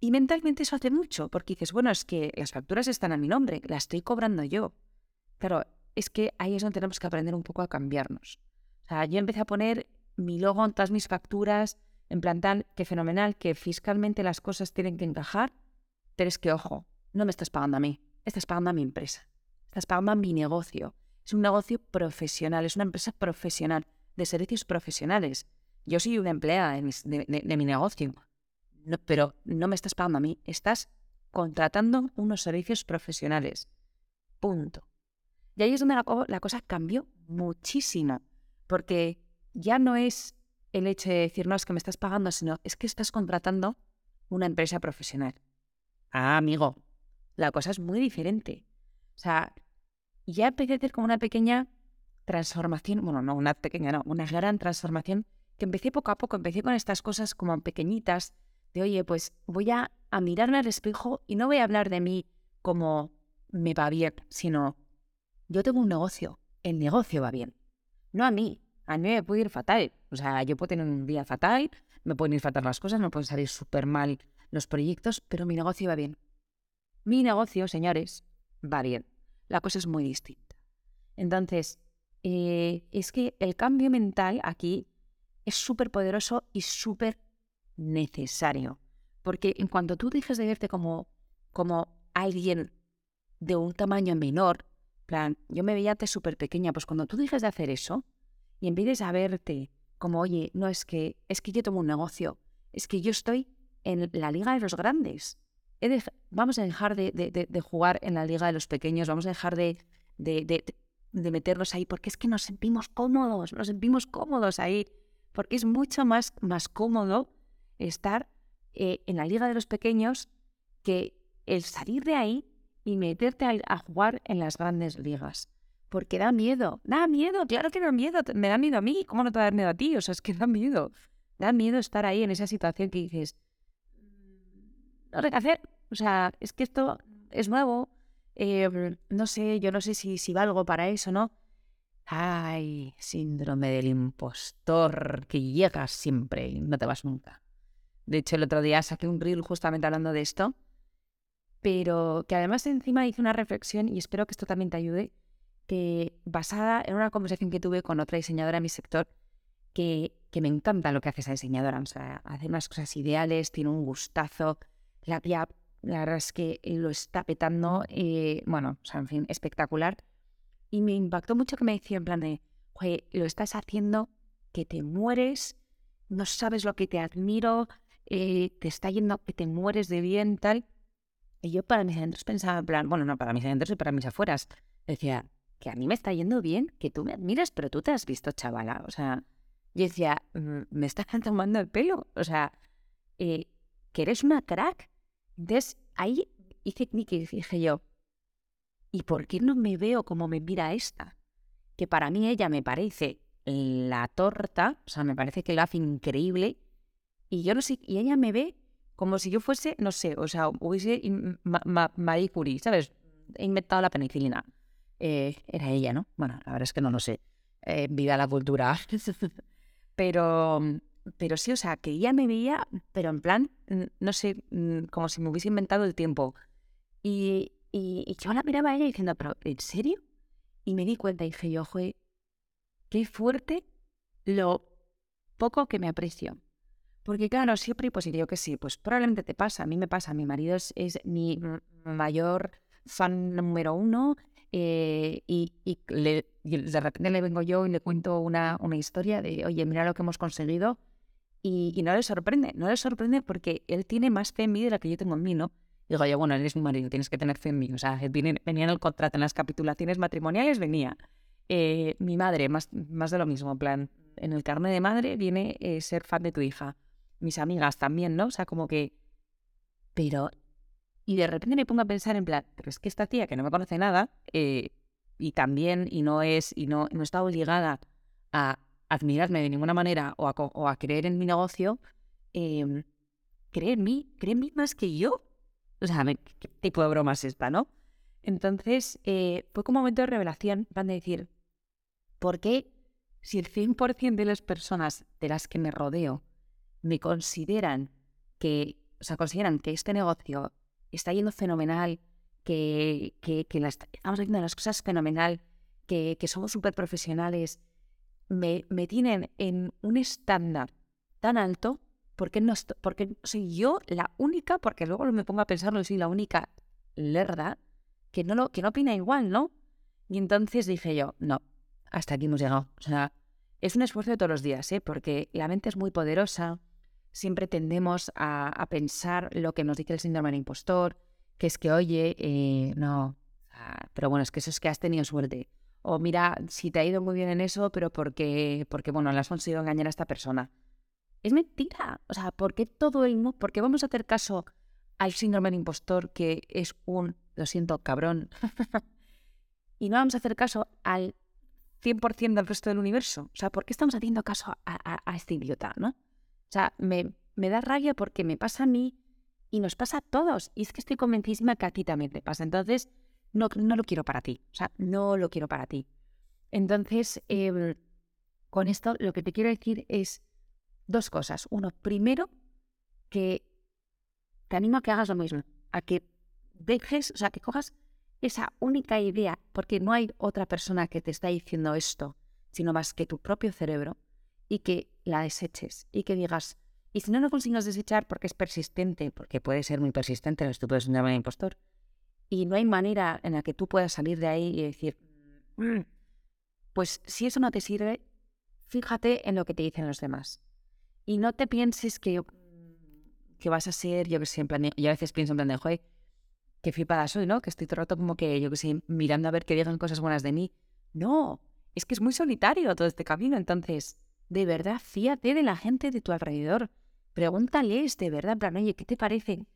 [0.00, 3.28] Y mentalmente eso hace mucho, porque dices, bueno, es que las facturas están a mi
[3.28, 4.74] nombre, las estoy cobrando yo.
[5.38, 8.40] Claro, es que ahí es donde tenemos que aprender un poco a cambiarnos.
[8.84, 12.66] O sea, yo empecé a poner mi logo en todas mis facturas, en plan tal,
[12.74, 15.52] que fenomenal, que fiscalmente las cosas tienen que encajar,
[16.16, 19.26] pero que, ojo, no me estás pagando a mí, estás pagando a mi empresa,
[19.64, 20.94] estás pagando a mi negocio.
[21.24, 25.46] Es un negocio profesional, es una empresa profesional, de servicios profesionales.
[25.86, 28.14] Yo soy una empleada de mi, negocio,
[29.04, 30.90] pero no me estás pagando a mí, estás
[31.30, 33.68] contratando unos servicios profesionales.
[34.38, 34.91] Punto.
[35.56, 38.22] Y ahí es donde la, cosa cambió muchísimo,
[38.66, 39.18] porque
[39.52, 40.34] ya no es
[40.72, 43.76] el hecho de decir, no, es que me estás pagando, sino es que estás contratando
[44.28, 45.34] una empresa profesional.
[46.10, 46.76] Ah, amigo,
[47.36, 48.64] la cosa es muy diferente.
[49.14, 49.52] O sea,
[50.26, 51.68] ya empecé a hacer como una pequeña
[52.24, 55.26] transformación, bueno, no una pequeña, no, una gran transformación,
[55.58, 58.32] que empecé poco a poco, empecé con estas cosas como pequeñitas,
[58.72, 62.00] de oye, pues voy a, a mirarme al espejo y no voy a hablar de
[62.00, 62.26] mí
[62.62, 63.12] como
[63.50, 64.76] me va bien, sino
[65.52, 67.54] yo tengo un negocio, el negocio va bien.
[68.12, 69.92] No a mí, a mí me puede ir fatal.
[70.10, 71.70] O sea, yo puedo tener un día fatal,
[72.04, 74.18] me pueden ir fatal las cosas, me pueden salir súper mal
[74.50, 76.16] los proyectos, pero mi negocio va bien.
[77.04, 78.24] Mi negocio, señores,
[78.62, 79.06] va bien.
[79.48, 80.56] La cosa es muy distinta.
[81.16, 81.78] Entonces,
[82.22, 84.86] eh, es que el cambio mental aquí
[85.44, 87.18] es súper poderoso y súper
[87.76, 88.78] necesario.
[89.22, 91.08] Porque en cuanto tú dejes de verte como,
[91.52, 92.72] como alguien
[93.40, 94.64] de un tamaño menor,
[95.02, 98.04] plan, yo me veía súper pequeña, pues cuando tú dejes de hacer eso
[98.60, 102.38] y empieces a verte como, oye, no es que, es que yo tomo un negocio,
[102.72, 103.48] es que yo estoy
[103.84, 105.38] en la liga de los grandes.
[106.30, 109.56] vamos a dejar de, de, jugar en la liga de los pequeños, vamos a dejar
[109.56, 109.78] de,
[110.18, 114.86] de, meternos ahí, porque es que nos sentimos cómodos, nos sentimos cómodos ahí,
[115.32, 117.32] porque es mucho más, más cómodo
[117.78, 118.28] estar
[118.74, 120.28] eh, en la liga de los pequeños
[120.82, 121.14] que
[121.46, 122.51] el salir de ahí
[122.84, 125.48] y meterte a, jugar en las grandes ligas.
[125.88, 129.24] Porque da miedo, da miedo, claro que da miedo, me da miedo a mí, ¿cómo
[129.24, 129.96] no te da miedo a ti?
[129.96, 130.92] O sea, es que da miedo,
[131.38, 133.36] da miedo estar ahí en esa situación que dices,
[135.12, 136.98] no sé qué hacer, o sea, es que esto
[137.30, 137.90] es nuevo,
[138.34, 141.30] em, no sé, yo no sé si, si valgo para eso, ¿no?
[142.06, 147.42] Ay, síndrome del impostor que llegas siempre y no te vas nunca.
[148.06, 150.54] De hecho, el otro día saqué un reel justamente hablando de esto
[151.62, 155.12] pero que además encima hice una reflexión y espero que esto también te ayude,
[155.66, 159.08] que basada en una conversación que tuve con otra diseñadora en mi sector,
[159.72, 163.52] que, que me encanta lo que hace esa diseñadora, o sea, hace unas cosas ideales,
[163.52, 164.58] tiene un gustazo,
[165.02, 165.48] la tía,
[165.82, 169.96] la verdad es que lo está petando, eh, bueno, o sea, en fin, espectacular.
[170.70, 172.40] Y me impactó mucho que me decía en plan de,
[173.12, 174.10] lo estás haciendo
[174.52, 175.56] que te mueres,
[176.08, 177.68] no sabes lo que te admiro,
[178.06, 180.66] eh, te está yendo que te mueres de bien, tal.
[181.42, 183.92] Y yo para mis adentros pensaba, en plan, bueno, no para mis adentros y para
[183.92, 184.48] mis afueras.
[184.86, 185.26] Decía,
[185.62, 188.04] que a mí me está yendo bien, que tú me admiras, pero tú te has
[188.04, 188.82] visto, chavala.
[188.86, 189.22] O sea,
[189.74, 192.08] yo decía, mm, me estás tomando el pelo.
[192.16, 192.52] O sea,
[193.18, 193.46] eh,
[193.92, 194.90] que eres una crack.
[195.36, 196.28] Entonces, ahí
[196.64, 197.82] hice clic y dije yo,
[198.90, 201.16] ¿y por qué no me veo como me mira esta?
[201.76, 205.78] Que para mí ella me parece la torta, o sea, me parece que lo hace
[205.78, 206.58] increíble.
[207.28, 208.56] Y yo no sé, y ella me ve
[208.96, 211.00] como si yo fuese, no sé, o sea, hubiese
[211.96, 212.92] Marie Curie, ¿sabes?
[213.36, 214.44] He inventado la penicilina.
[214.98, 216.06] eh, era ella, ¿no?
[216.16, 217.20] Bueno, la verdad es que no lo sé.
[217.62, 218.78] Eh, vida la cultura.
[219.96, 220.60] pero,
[221.16, 223.50] pero sí, o sea, que ella me veía, pero en plan,
[224.00, 226.34] no sé, mm, como si me hubiese inventado el tiempo.
[227.02, 230.00] Y, yo la miraba a ella diciendo, pero ¿en serio?
[230.64, 231.64] Y me di cuenta y dije yo,
[232.88, 233.64] qué fuerte
[234.24, 234.68] lo
[235.38, 236.36] poco que me aprecio.
[237.02, 240.14] Porque claro, siempre, pues yo que sí, pues probablemente te pasa, a mí me pasa,
[240.14, 241.40] mi marido es, es mi
[241.84, 242.52] mayor
[242.86, 244.16] fan número uno
[244.52, 245.52] eh, y,
[245.88, 249.84] le, de repente le vengo yo y le cuento una, una historia de, oye, mira
[249.84, 250.78] lo que hemos conseguido
[251.42, 254.70] y, no le sorprende, no le sorprende porque él tiene más fe en mí de
[254.70, 255.50] la que yo tengo en mí, ¿no?
[255.88, 257.70] Digo yo, bueno, él es mi marido, tienes que tener fe en mí.
[257.74, 260.96] O sea, venía en el contrato, en las capitulaciones matrimoniales venía.
[261.48, 265.16] Eh, mi madre, más, más de lo mismo, en plan, en el carnet de madre
[265.16, 266.76] viene eh, ser fan de tu hija
[267.22, 268.26] mis amigas también, ¿no?
[268.26, 268.92] O sea, como que...
[269.94, 270.30] Pero...
[271.04, 273.36] Y de repente me pongo a pensar en plan, pero es que esta tía que
[273.36, 274.70] no me conoce nada, eh,
[275.18, 277.80] y también, y no es, y no, no está obligada
[278.32, 278.58] a
[278.88, 281.80] admirarme de ninguna manera o a, o a creer en mi negocio,
[282.34, 282.84] eh,
[283.50, 285.22] cree en mí, cree en mí más que yo.
[285.80, 287.68] O sea, ¿qué tipo de broma es esta, no?
[288.22, 291.28] Entonces, eh, fue como un momento de revelación, van de decir,
[292.18, 292.72] ¿por qué
[293.20, 296.22] si el 100% de las personas de las que me rodeo
[296.82, 297.90] me consideran
[298.38, 300.52] que, o sea, consideran que este negocio
[300.90, 302.00] está yendo fenomenal,
[302.44, 305.40] que, que, que estamos haciendo las cosas fenomenal,
[305.86, 307.60] que, que somos súper profesionales,
[308.28, 310.74] me, me, tienen en un estándar
[311.20, 311.80] tan alto,
[312.16, 316.08] porque, no porque soy yo la única, porque luego me pongo a pensarlo, soy la
[316.08, 316.48] única
[316.94, 317.58] lerda
[318.10, 319.50] que no, lo, que no opina igual, ¿no?
[320.08, 321.42] Y entonces dije yo, no,
[321.90, 322.68] hasta aquí hemos llegado.
[322.78, 323.12] O sea,
[323.60, 324.80] es un esfuerzo de todos los días, ¿eh?
[324.80, 326.58] porque la mente es muy poderosa,
[327.12, 330.96] siempre tendemos a, pensar lo que nos dice el síndrome del impostor,
[331.38, 333.16] que es que, oye, eh, no,
[333.94, 335.48] pero bueno, es que eso es que has tenido suerte.
[335.82, 339.18] O mira, si te ha ido muy bien en eso, pero porque, porque bueno, le
[339.18, 340.50] has conseguido engañar a esta persona.
[341.22, 342.00] Es mentira.
[342.08, 344.44] O sea, ¿por qué todo el mundo, por qué vamos a hacer caso
[344.98, 348.30] al síndrome del impostor, que es un, lo siento, cabrón,
[349.78, 351.14] y no vamos a hacer caso al
[351.82, 353.22] 100% del resto del universo?
[353.22, 355.96] O sea, ¿por qué estamos haciendo caso a, a este idiota, no?
[356.52, 358.94] O sea, me, me da rabia porque me pasa a mí
[359.50, 360.50] y nos pasa a todos.
[360.54, 362.44] Y es que estoy convencidísima que a ti también te pasa.
[362.44, 362.90] Entonces,
[363.32, 364.42] no, no lo quiero para ti.
[364.52, 365.86] O sea, no lo quiero para ti.
[366.50, 367.74] Entonces, em,
[368.50, 370.20] con esto lo que te quiero decir es
[370.86, 371.48] dos cosas.
[371.48, 372.28] Uno, primero,
[373.08, 373.46] que
[374.48, 376.06] te animo a que hagas lo mismo, a que
[376.52, 377.72] dejes, o sea, que cojas
[378.20, 382.14] esa única idea, porque no hay otra persona que te está diciendo esto,
[382.50, 383.96] sino más que tu propio cerebro,
[384.52, 386.58] y que la deseches y que digas,
[386.92, 390.68] y si no lo consigues desechar porque es persistente, porque puede ser muy persistente, tú
[390.68, 391.56] puedes un de impostor,
[392.28, 394.98] y no hay manera en la que tú puedas salir de ahí y decir,
[395.56, 395.80] mm,
[396.74, 398.02] pues si eso no te sirve,
[398.66, 400.42] fíjate en lo que te dicen los demás.
[401.06, 402.20] Y no te pienses que,
[403.38, 405.48] que vas a ser, yo que sé, en plan, yo a veces pienso en plan
[405.48, 405.80] de, joder,
[406.60, 407.40] qué flipada soy, ¿no?
[407.40, 409.78] Que estoy todo el rato como que, yo que sé, mirando a ver que digan
[409.78, 410.52] cosas buenas de mí.
[410.92, 411.40] No,
[411.74, 413.96] es que es muy solitario todo este camino, entonces
[414.28, 416.70] de verdad, fíate de la gente de tu alrededor.
[417.12, 419.46] Pregúntales de verdad, en plan, oye, ¿qué te parece?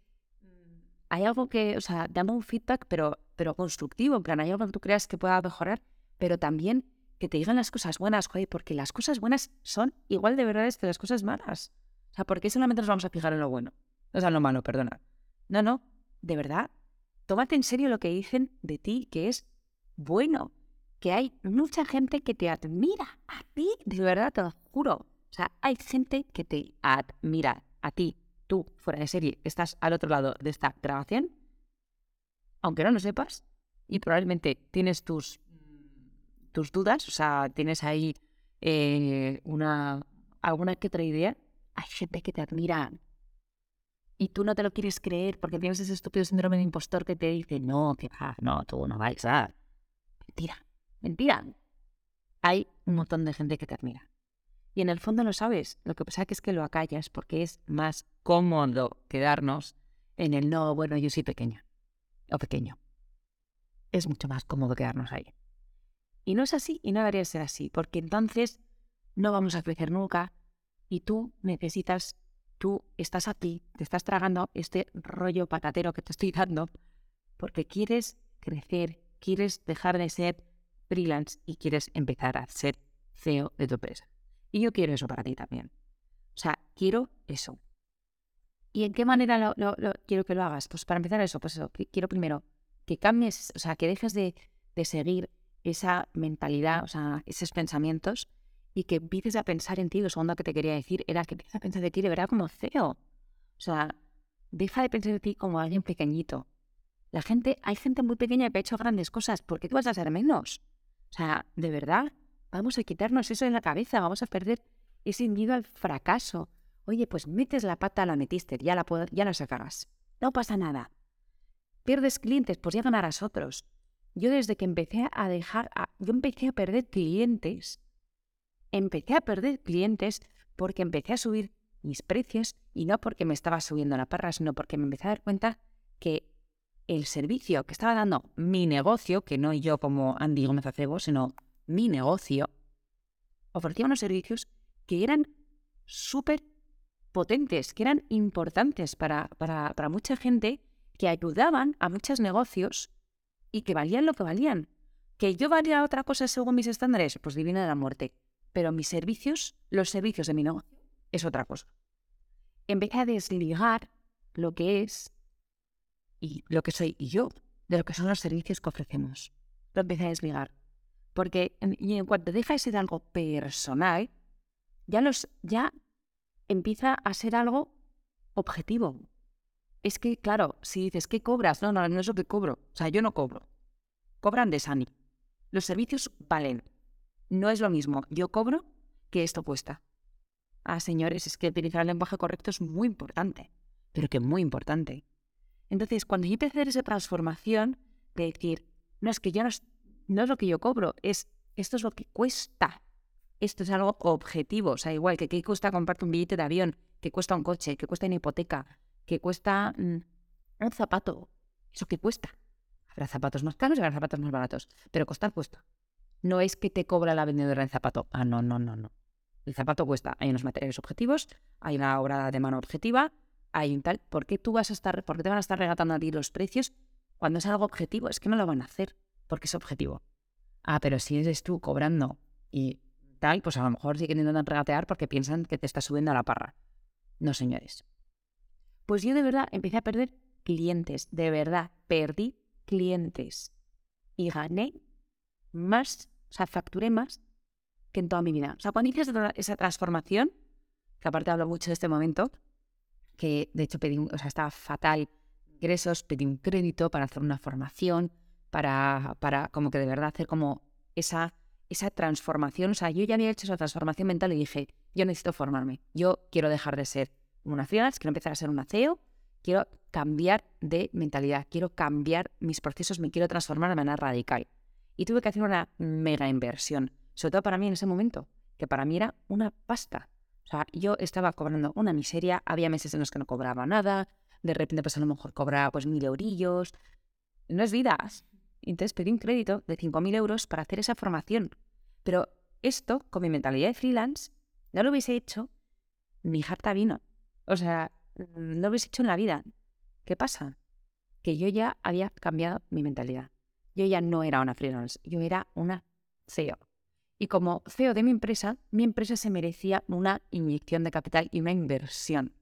[1.08, 4.66] Hay algo que, o sea, dame un feedback, pero, pero constructivo, en plan, hay algo
[4.66, 5.80] que tú creas que pueda mejorar,
[6.18, 6.84] pero también
[7.18, 10.76] que te digan las cosas buenas, joder, porque las cosas buenas son igual de verdades
[10.76, 11.72] que las cosas malas.
[12.10, 13.72] O sea, ¿por qué solamente nos vamos a fijar en lo bueno?
[14.12, 15.00] O sea, en lo malo, perdona.
[15.48, 15.82] No, no,
[16.22, 16.70] de verdad,
[17.26, 19.46] tómate en serio lo que dicen de ti, que es
[19.96, 20.52] bueno
[21.06, 25.06] que hay mucha gente que te admira a ti, de verdad te lo juro.
[25.30, 28.16] O sea, hay gente que te admira a ti,
[28.48, 31.30] tú, fuera de serie, estás al otro lado de esta grabación,
[32.60, 33.44] aunque no lo sepas,
[33.86, 35.38] y probablemente tienes tus,
[36.50, 38.16] tus dudas, o sea, tienes ahí
[38.60, 40.04] eh, una,
[40.42, 41.36] alguna que otra idea,
[41.76, 42.90] hay gente que te admira
[44.18, 47.14] y tú no te lo quieres creer porque tienes ese estúpido síndrome de impostor que
[47.14, 49.54] te dice, no, que va, no, tú no vais a...
[50.26, 50.65] Mentira.
[51.00, 51.44] Mentira.
[52.42, 54.10] Hay un montón de gente que te admira.
[54.74, 55.78] Y en el fondo lo sabes.
[55.84, 59.74] Lo que pasa es que lo acallas porque es más cómodo quedarnos
[60.16, 61.64] en el no, bueno, yo soy pequeña
[62.30, 62.78] o pequeño.
[63.92, 65.34] Es mucho más cómodo quedarnos ahí.
[66.24, 68.58] Y no es así y no debería ser así, porque entonces
[69.14, 70.32] no vamos a crecer nunca
[70.88, 72.16] y tú necesitas,
[72.58, 76.68] tú estás aquí, te estás tragando este rollo patatero que te estoy dando
[77.36, 80.44] porque quieres crecer, quieres dejar de ser
[80.88, 82.78] freelance y quieres empezar a ser
[83.14, 84.08] CEO de tu empresa.
[84.52, 85.70] Y yo quiero eso para ti también.
[86.34, 87.58] O sea, quiero eso.
[88.72, 89.74] ¿Y en qué manera lo,
[90.06, 90.68] quiero que lo hagas?
[90.68, 92.44] Pues para empezar eso, pues eso, quiero primero
[92.84, 94.34] que cambies, o sea, que dejes de
[94.76, 95.30] de seguir
[95.64, 98.28] esa mentalidad, o sea, esos pensamientos
[98.74, 100.00] y que empieces a pensar en ti.
[100.00, 102.28] Lo segundo que te quería decir era que empieces a pensar de ti de verdad
[102.28, 102.90] como CEO.
[102.90, 102.98] O
[103.56, 103.88] sea,
[104.52, 106.46] deja de pensar en ti como alguien pequeñito.
[107.10, 109.42] La gente, hay gente muy pequeña que ha hecho grandes cosas.
[109.42, 110.60] ¿Por qué tú vas a ser menos?
[111.10, 112.12] O sea, de verdad,
[112.50, 114.62] vamos a quitarnos eso en la cabeza, vamos a perder
[115.04, 116.48] ese miedo al fracaso.
[116.84, 119.88] Oye, pues metes la pata, la metiste, ya la, ya la sacarás.
[120.20, 120.90] No pasa nada.
[121.84, 123.64] Pierdes clientes, pues ya ganarás otros.
[124.14, 127.80] Yo desde que empecé a dejar, yo empecé a perder clientes.
[128.72, 130.20] Empecé a perder clientes
[130.56, 134.54] porque empecé a subir mis precios y no porque me estaba subiendo la parra, sino
[134.54, 135.58] porque me empecé a dar cuenta
[135.98, 136.28] que
[136.86, 141.34] el servicio que estaba dando mi negocio, que no yo como Andy Gómez Acebo, sino
[141.66, 142.50] mi negocio,
[143.52, 144.48] ofrecía unos servicios
[144.86, 145.26] que eran
[145.84, 146.42] súper
[147.12, 150.60] potentes, que eran importantes para, para, para mucha gente,
[150.98, 152.90] que ayudaban a muchos negocios
[153.50, 154.68] y que valían lo que valían.
[155.16, 157.18] ¿Que yo valía otra cosa según mis estándares?
[157.18, 158.12] Pues divina de la muerte.
[158.52, 160.76] Pero mis servicios, los servicios de mi negocio,
[161.10, 161.66] es otra cosa.
[162.66, 163.90] Empecé a desligar
[164.34, 165.12] lo que es
[166.20, 167.28] y lo que soy yo
[167.68, 169.32] de lo que son los servicios que ofrecemos.
[169.74, 170.50] Lo empecé a desligar.
[171.12, 174.10] Porque en, y en cuanto deja de ser algo personal,
[174.86, 175.72] ya, los, ya
[176.48, 177.72] empieza a ser algo
[178.34, 179.00] objetivo.
[179.82, 181.62] Es que, claro, si dices, ¿qué cobras?
[181.62, 182.54] No, no, no es lo que cobro.
[182.54, 183.48] O sea, yo no cobro.
[184.20, 184.88] Cobran de Sani.
[185.50, 186.62] Los servicios valen.
[187.28, 188.02] No es lo mismo.
[188.10, 188.64] Yo cobro
[189.10, 189.82] que esto cuesta.
[190.64, 193.50] Ah, señores, es que utilizar el lenguaje correcto es muy importante.
[193.92, 195.04] Pero que muy importante.
[195.70, 197.78] Entonces, cuando yo empecé a hacer esa transformación
[198.14, 198.64] de decir,
[199.00, 199.62] no es que yo no es,
[200.06, 202.82] no es lo que yo cobro, es esto es lo que cuesta.
[203.40, 204.72] Esto es algo objetivo.
[204.72, 207.76] O sea, igual que qué cuesta comprarte un billete de avión, que cuesta un coche,
[207.76, 208.66] que cuesta una hipoteca,
[209.04, 210.00] que cuesta mm,
[210.60, 211.28] un zapato.
[211.72, 212.30] Eso que cuesta.
[212.88, 214.68] Habrá zapatos más caros y habrá zapatos más baratos.
[214.90, 215.64] Pero costar cuesta.
[216.22, 218.06] No es que te cobra la vendedora el zapato.
[218.10, 218.92] Ah, no, no, no, no.
[219.44, 220.16] El zapato cuesta.
[220.18, 221.28] Hay unos materiales objetivos,
[221.60, 223.12] hay una obra de mano objetiva,
[223.52, 225.58] hay un tal, ¿por qué tú vas a estar, por qué te van a estar
[225.58, 226.72] regatando a ti los precios
[227.18, 228.08] cuando es algo objetivo?
[228.08, 230.02] Es que no lo van a hacer porque es objetivo.
[230.62, 232.18] Ah, pero si eres tú cobrando
[232.50, 232.80] y
[233.18, 236.10] tal, pues a lo mejor sí que intentan regatear porque piensan que te está subiendo
[236.10, 236.54] a la parra.
[237.18, 237.84] No, señores.
[238.84, 240.10] Pues yo de verdad empecé a perder
[240.42, 243.52] clientes, de verdad, perdí clientes
[244.16, 244.74] y gané
[245.52, 247.20] más, o sea, facturé más
[247.92, 248.54] que en toda mi vida.
[248.58, 249.02] O sea, cuando hice
[249.34, 250.30] esa transformación,
[251.00, 252.30] que aparte hablo mucho de este momento,
[253.16, 255.08] que de hecho pedí, o sea, estaba fatal
[255.54, 258.12] ingresos, pedí un crédito para hacer una formación,
[258.50, 260.62] para, para como que de verdad hacer como
[260.94, 261.34] esa,
[261.68, 262.70] esa transformación.
[262.70, 266.20] O sea, yo ya había hecho esa transformación mental y dije, yo necesito formarme, yo
[266.30, 267.12] quiero dejar de ser
[267.44, 269.00] una freelance, quiero empezar a ser una CEO,
[269.42, 274.48] quiero cambiar de mentalidad, quiero cambiar mis procesos, me quiero transformar de manera radical.
[274.96, 278.66] Y tuve que hacer una mega inversión, sobre todo para mí en ese momento, que
[278.66, 280.08] para mí era una pasta.
[280.46, 284.08] O sea, yo estaba cobrando una miseria, había meses en los que no cobraba nada,
[284.42, 286.72] de repente pues a lo mejor cobraba pues mil eurillos.
[287.48, 287.98] No es vida.
[288.62, 291.50] Entonces pedí un crédito de 5.000 euros para hacer esa formación.
[292.04, 292.28] Pero
[292.62, 294.32] esto, con mi mentalidad de freelance,
[294.72, 295.50] no lo hubiese hecho
[296.22, 297.00] ni harta vino.
[297.46, 299.44] O sea, no lo hubiese hecho en la vida.
[300.04, 300.58] ¿Qué pasa?
[301.22, 303.30] Que yo ya había cambiado mi mentalidad.
[303.74, 305.84] Yo ya no era una freelance, yo era una
[306.26, 306.58] CEO.
[307.18, 311.40] Y como CEO de mi empresa, mi empresa se merecía una inyección de capital y
[311.40, 312.34] una inversión.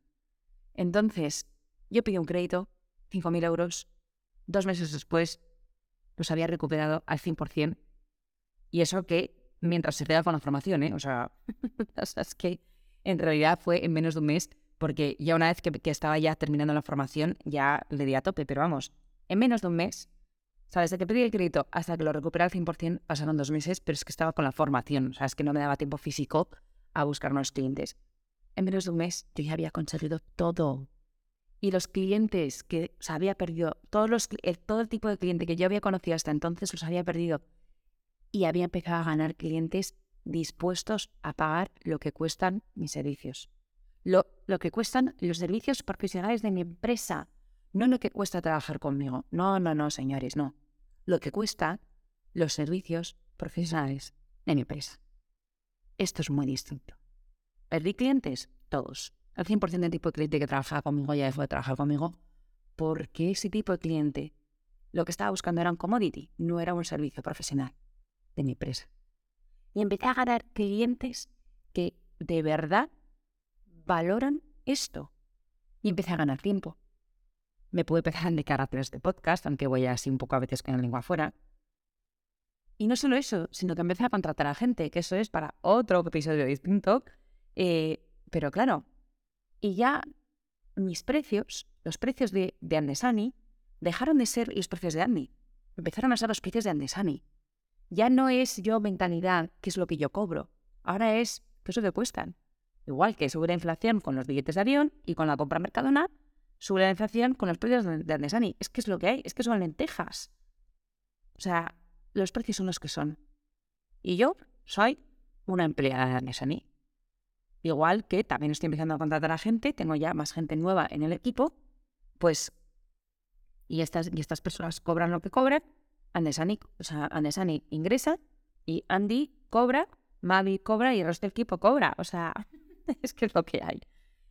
[0.74, 1.46] Entonces,
[1.90, 2.68] yo pedí un crédito,
[3.12, 3.88] 5.000 euros.
[4.46, 5.40] Dos meses después,
[6.16, 7.76] los había recuperado al 100%.
[8.70, 10.92] Y eso que mientras se queda con la formación, ¿eh?
[10.92, 11.30] O sea,
[12.16, 12.60] es que
[13.04, 16.18] en realidad fue en menos de un mes, porque ya una vez que, que estaba
[16.18, 18.44] ya terminando la formación, ya le di a tope.
[18.44, 18.92] Pero vamos,
[19.28, 20.10] en menos de un mes
[20.74, 23.80] sea, desde que pedí el crédito hasta que lo recuperé al 100% pasaron dos meses,
[23.80, 25.10] pero es que estaba con la formación.
[25.10, 26.48] O sea, es que no me daba tiempo físico
[26.92, 27.96] a buscar nuevos clientes.
[28.56, 30.88] En menos de un mes yo ya había conseguido todo.
[31.60, 34.28] Y los clientes que o había perdido, todos los,
[34.66, 37.40] todo el tipo de cliente que yo había conocido hasta entonces los había perdido.
[38.32, 43.48] Y había empezado a ganar clientes dispuestos a pagar lo que cuestan mis servicios.
[44.02, 47.28] Lo, lo que cuestan los servicios profesionales de mi empresa.
[47.72, 49.24] No lo que cuesta trabajar conmigo.
[49.30, 50.54] No, no, no, señores, no
[51.06, 51.80] lo que cuesta
[52.32, 54.14] los servicios profesionales
[54.46, 55.00] de mi empresa.
[55.98, 56.94] Esto es muy distinto.
[57.68, 58.48] ¿Perdí clientes?
[58.68, 59.14] Todos.
[59.36, 62.18] El 100% del tipo de cliente que trabajaba conmigo ya dejó de trabajar conmigo
[62.76, 64.34] porque ese tipo de cliente
[64.92, 67.74] lo que estaba buscando era un commodity, no era un servicio profesional
[68.36, 68.88] de mi empresa.
[69.72, 71.28] Y empecé a ganar clientes
[71.72, 72.90] que de verdad
[73.84, 75.12] valoran esto.
[75.82, 76.78] Y empecé a ganar tiempo
[77.74, 80.76] me pude a dedicar a de podcast, aunque voy así un poco a veces con
[80.76, 81.34] la lengua afuera.
[82.78, 85.56] Y no solo eso, sino que empecé a contratar a gente, que eso es para
[85.60, 87.04] otro episodio distinto.
[87.56, 87.98] Eh,
[88.30, 88.84] pero claro,
[89.60, 90.02] y ya
[90.76, 93.34] mis precios, los precios de, de Andesani,
[93.80, 95.32] dejaron de ser los precios de Andy.
[95.76, 97.24] Empezaron a ser los precios de Andesani.
[97.90, 100.48] Ya no es yo mentalidad, qué es lo que yo cobro.
[100.84, 102.36] Ahora es qué es lo que cuestan.
[102.86, 106.08] Igual que sube la inflación con los billetes de avión y con la compra Mercadona,
[106.58, 108.56] sube la con los precios de, Andesani.
[108.58, 110.30] Es que es lo que hay, es que son lentejas.
[111.36, 111.74] O sea,
[112.12, 113.18] los precios son los que son.
[114.02, 114.98] Y yo soy
[115.46, 116.66] una empleada de Andesani.
[117.62, 121.02] Igual que también estoy empezando a contratar a gente, tengo ya más gente nueva en
[121.02, 121.54] el equipo,
[122.18, 122.52] pues,
[123.68, 125.62] y estas, y estas personas cobran lo que cobran,
[126.12, 128.18] Andesani, o sea, Andesani ingresa
[128.66, 129.88] y Andy cobra,
[130.20, 131.94] Mavi cobra y el resto del equipo cobra.
[131.98, 132.32] O sea,
[133.02, 133.80] es que es lo que hay.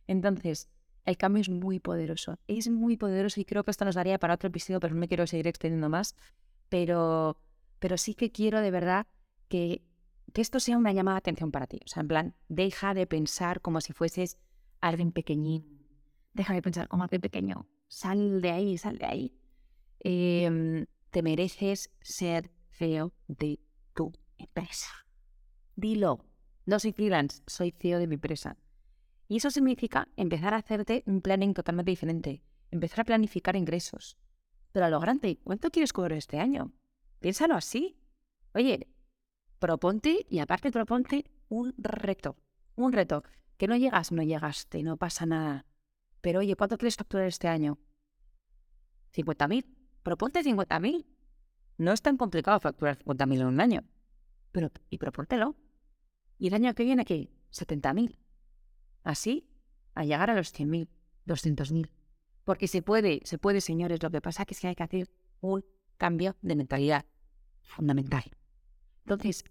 [0.06, 0.68] Entonces,
[1.04, 2.38] el cambio es muy poderoso.
[2.48, 5.08] Es muy poderoso y creo que esto nos daría para otro episodio, pero no me
[5.08, 6.14] quiero seguir extendiendo más.
[6.68, 7.38] Pero,
[7.78, 9.06] pero sí que quiero de verdad
[9.48, 9.82] que,
[10.32, 11.80] que esto sea una llamada de atención para ti.
[11.84, 14.38] O sea, en plan, deja de pensar como si fueses
[14.80, 15.86] alguien pequeñín.
[16.32, 17.68] Deja de pensar como alguien pequeño.
[17.88, 19.38] Sal de ahí, sal de ahí.
[20.00, 23.60] Em, te mereces ser CEO de
[23.94, 24.90] tu empresa.
[25.76, 26.24] Dilo.
[26.66, 28.56] No soy freelance, soy CEO de mi empresa.
[29.28, 32.42] Y eso significa empezar a hacerte un planning totalmente diferente.
[32.70, 34.16] Empezar a planificar ingresos.
[34.72, 36.72] Pero a lo grande, ¿cuánto quieres cobrar este año?
[37.20, 37.96] Piénsalo así.
[38.54, 38.88] Oye,
[39.58, 42.36] proponte y aparte proponte un reto.
[42.76, 43.22] Un reto.
[43.56, 45.64] Que no llegas, no llegaste, no pasa nada.
[46.20, 47.78] Pero oye, ¿cuánto quieres facturar este año?
[49.14, 49.64] 50.000.
[50.02, 51.06] Proponte 50.000.
[51.78, 53.84] No es tan complicado facturar 50.000 en un año.
[54.52, 55.56] Pero, y propóntelo.
[56.38, 57.30] Y el año que viene, ¿qué?
[57.52, 58.18] 70.000.
[59.04, 59.46] Así,
[59.94, 60.88] a llegar a los 100.000,
[61.26, 61.90] 200.000.
[62.44, 64.02] Porque se puede, se puede, señores.
[64.02, 65.64] Lo que pasa es que hay que hacer un
[65.96, 67.04] cambio de mentalidad
[67.60, 68.24] fundamental.
[69.04, 69.44] Entonces,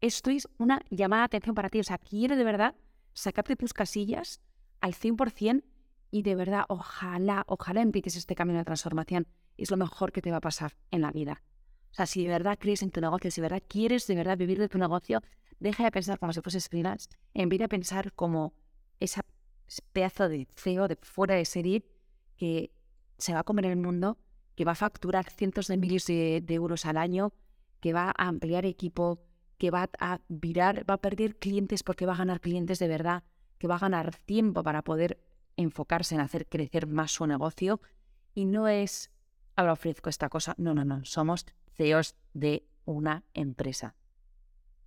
[0.00, 1.80] esto es una llamada de atención para ti.
[1.80, 2.76] O sea, quiero de verdad
[3.12, 4.40] sacarte tus casillas
[4.80, 5.64] al 100%
[6.10, 9.26] y de verdad, ojalá, ojalá empieces este camino de transformación.
[9.56, 11.42] Es lo mejor que te va a pasar en la vida.
[11.90, 14.38] O sea, si de verdad crees en tu negocio, si de verdad quieres de verdad
[14.38, 15.20] vivir de tu negocio,
[15.58, 17.08] deja de pensar como si fueses freelance.
[17.34, 18.54] Vez de pensar como
[19.00, 19.22] esa
[19.92, 21.84] pedazo de CEO de fuera de serie
[22.36, 22.70] que
[23.18, 24.18] se va a comer el mundo,
[24.54, 27.32] que va a facturar cientos de miles de, de euros al año,
[27.80, 29.20] que va a ampliar equipo,
[29.58, 33.24] que va a virar, va a perder clientes porque va a ganar clientes de verdad,
[33.58, 35.20] que va a ganar tiempo para poder
[35.56, 37.80] enfocarse en hacer crecer más su negocio.
[38.34, 39.10] Y no es,
[39.56, 43.94] ahora ofrezco esta cosa, no, no, no, somos CEOs de una empresa.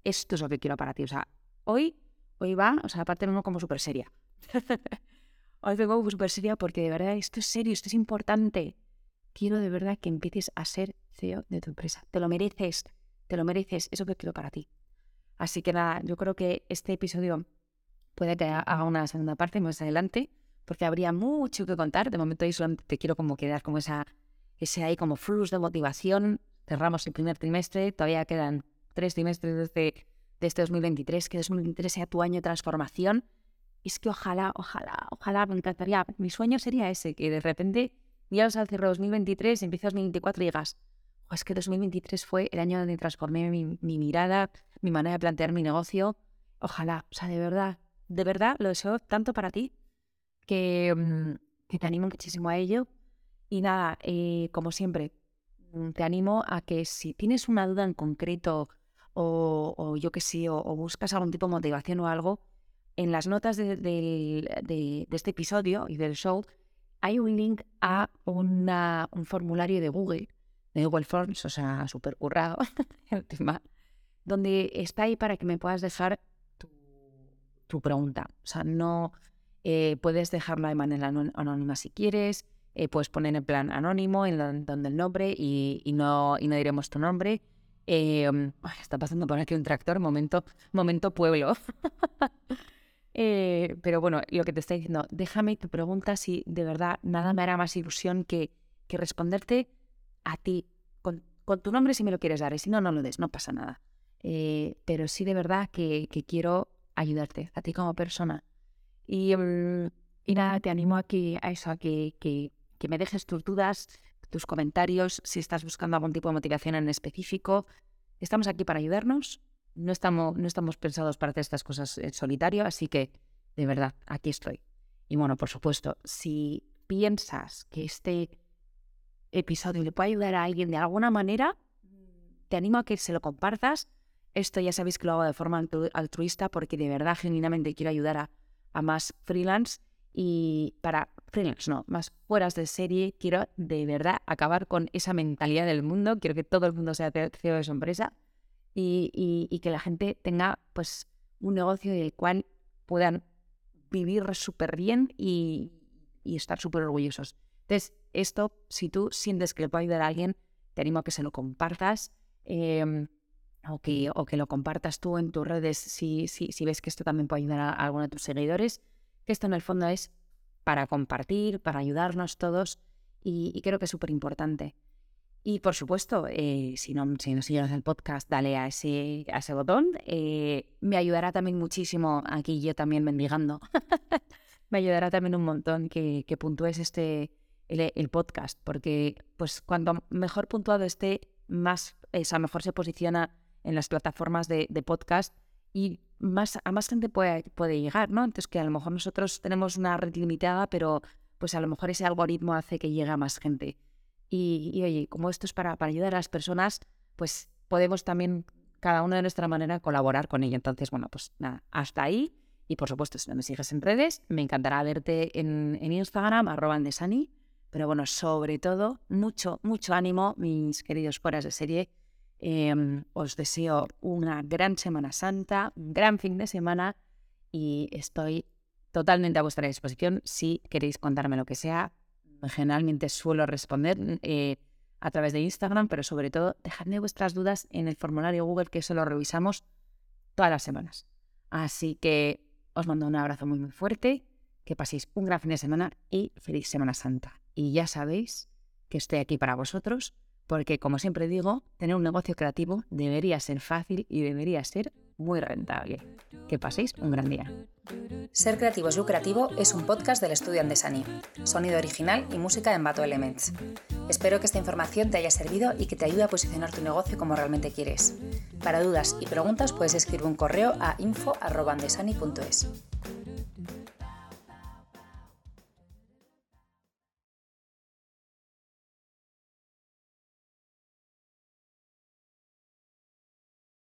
[0.04, 1.04] Esto es lo que quiero para ti.
[1.04, 1.28] O sea,
[1.65, 1.97] hoy,
[2.41, 4.12] hoy va, o sea, aparte vengo como súper seria.
[5.62, 8.75] hoy vengo como súper seria porque de verdad esto es serio, esto es importante.
[9.34, 12.04] Quiero de verdad que empieces a ser CEO de tu empresa.
[12.12, 12.84] Te lo mereces,
[13.27, 14.67] te lo mereces, eso que quiero para ti.
[15.38, 17.45] Así que nada, yo creo que este episodio
[18.15, 20.30] puede que haga una segunda parte más adelante,
[20.65, 22.12] porque habría mucho que contar.
[22.12, 24.06] De momento ahí solamente te quiero como quedar como esa,
[24.58, 26.41] ese ahí como flux de motivación.
[26.67, 30.06] Cerramos el primer trimestre, todavía quedan tres trimestres de este,
[30.41, 33.23] de este 2023, que 2023 sea tu año de transformación.
[33.84, 36.06] Es que ojalá, ojalá, ojalá, me encantaría.
[36.17, 37.93] Mi sueño sería ese, que de repente
[38.30, 40.77] llegas al cierre 2023, empiezas 2024 y digas,
[41.32, 44.51] es que 2023 fue el año donde transformé mi, mi, mirada,
[44.82, 46.17] mi manera de plantear mi negocio.
[46.60, 49.71] Ojalá, o sea, de verdad, de verdad lo deseo tanto para ti
[50.45, 52.88] que, mm, te animo muchísimo a ello.
[53.47, 55.13] Y nada, eh, como siempre,
[55.93, 58.69] te animo a que si tienes una duda en concreto
[59.13, 62.39] o, yo qué sé, o, buscas algún tipo de motivación o algo,
[62.95, 66.43] en las notas de, este episodio y del show
[67.02, 70.28] hay un link a una, un formulario de Google,
[70.74, 72.58] de Google Forms, o sea, súper currado,
[73.10, 73.62] el tema,
[74.24, 76.19] donde está ahí para que me puedas dejar
[77.67, 78.28] tu, pregunta.
[78.43, 79.13] O sea, no
[79.63, 82.45] eh, puedes dejarla de manera anónima si quieres,
[82.76, 86.89] eh, puedes poner en plan anónimo, en donde el nombre y, no, y no diremos
[86.89, 87.41] tu nombre.
[87.94, 91.54] Eh, está pasando por aquí un tractor, momento, momento pueblo.
[93.14, 97.34] Eh, pero bueno, lo que te estoy diciendo, déjame tu pregunta si de verdad nada
[97.34, 98.52] me hará más ilusión que,
[98.88, 99.68] que responderte
[100.24, 100.66] a ti,
[101.02, 103.20] con, con, tu nombre si me lo quieres dar, y si no, no lo des,
[103.20, 103.82] no pasa nada.
[104.24, 108.46] Eh, pero sí de verdad que, que, quiero ayudarte, a ti como persona.
[109.06, 111.04] Y, y nada, te animo a,
[111.42, 113.89] a eso, a que, que, que me dejes tus dudas,
[114.32, 117.67] tus comentarios, si estás buscando algún tipo de motivación en específico.
[118.19, 119.41] Estamos aquí para ayudarnos
[119.75, 123.11] no estamos, no estamos pensados para hacer estas cosas en solitario, así que
[123.55, 124.61] de verdad, aquí estoy.
[125.07, 128.29] Y bueno, por supuesto, si piensas que este
[129.32, 131.57] episodio le puede ayudar a alguien de alguna manera,
[132.47, 133.88] te animo a que se lo compartas.
[134.34, 135.63] Esto ya sabéis que lo hago de forma
[135.93, 138.29] altruista porque de verdad, genuinamente quiero ayudar a,
[138.73, 139.82] a más freelance
[140.13, 145.65] y para freelance, no, más fueras de serie, quiero de verdad acabar con esa mentalidad
[145.65, 148.13] del mundo, quiero que todo el mundo sea CEO de su empresa
[148.73, 151.07] y, que la gente tenga pues
[151.39, 152.45] un negocio del cual
[152.86, 153.23] puedan
[153.89, 155.71] vivir súper bien y,
[156.23, 157.36] estar súper orgullosos.
[157.61, 160.36] Entonces, esto, si tú sientes que le puede ayudar a alguien,
[160.73, 162.11] te animo a que se lo compartas
[162.43, 163.07] em,
[163.67, 166.89] o, que, o que lo compartas tú en tus redes si, si, si ves que
[166.89, 168.82] esto también puede ayudar a, alguno de tus seguidores.
[169.25, 170.11] Que esto en el fondo es
[170.64, 172.80] para compartir, para ayudarnos todos
[173.24, 174.76] y, creo que es súper importante.
[175.43, 179.39] Y por supuesto, eh, si, no, si no sigues el podcast, dale a ese, a
[179.39, 179.88] ese botón.
[180.05, 183.59] Eh, me ayudará también muchísimo, aquí yo también mendigando,
[184.70, 187.32] me ayudará también un montón que, que puntúes este,
[187.72, 193.88] el, podcast, porque pues cuanto mejor puntuado esté, más, o mejor se posiciona en las
[193.88, 195.36] plataformas de, podcast
[195.74, 198.24] y más, a más gente puede, puede llegar, ¿no?
[198.24, 201.01] Entonces que a lo mejor nosotros tenemos una red limitada, pero
[201.38, 203.78] pues a lo mejor ese algoritmo hace que llegue a más gente.
[204.30, 206.80] Y, oye, como esto es para, para ayudar a las personas,
[207.17, 208.45] pues podemos también,
[208.80, 210.55] cada uno de nuestra manera, colaborar con ello.
[210.55, 212.34] Entonces, bueno, pues nada, hasta ahí.
[212.67, 216.47] Y por supuesto, si no me sigues en redes, me encantará verte en, en Instagram,
[216.47, 217.30] arroba andesani,
[217.72, 221.89] pero bueno, sobre todo, mucho, mucho ánimo, mis queridos fueras de serie.
[222.44, 226.96] Em, os deseo una gran Semana Santa, un gran fin de semana
[227.52, 228.46] y estoy
[228.92, 231.94] totalmente a vuestra disposición si queréis contarme lo que sea.
[232.42, 234.58] Generalmente suelo responder eh,
[235.00, 238.80] a través de Instagram, pero sobre todo dejadme vuestras dudas en el formulario Google que
[238.80, 239.64] eso lo revisamos
[240.34, 241.06] todas las semanas.
[241.52, 244.26] Así que os mando un abrazo muy muy fuerte,
[244.66, 248.50] que paséis un gran fin de semana y feliz Semana Santa y ya sabéis
[248.89, 250.16] que estoy aquí para vosotros,
[250.48, 255.39] porque como siempre digo, tener un negocio creativo debería ser fácil y debería ser muy
[255.39, 256.02] rentable.
[256.48, 257.52] Que paséis un gran día.
[258.32, 261.04] Ser creativo es lucrativo es un podcast del estudio Andesani.
[261.44, 263.54] Sonido original y música en Bato Elements.
[264.10, 267.18] Espero que esta información te haya servido y que te ayude a posicionar tu negocio
[267.18, 268.16] como realmente quieres.
[268.64, 272.68] Para dudas y preguntas puedes escribir un correo a info.andesani.es.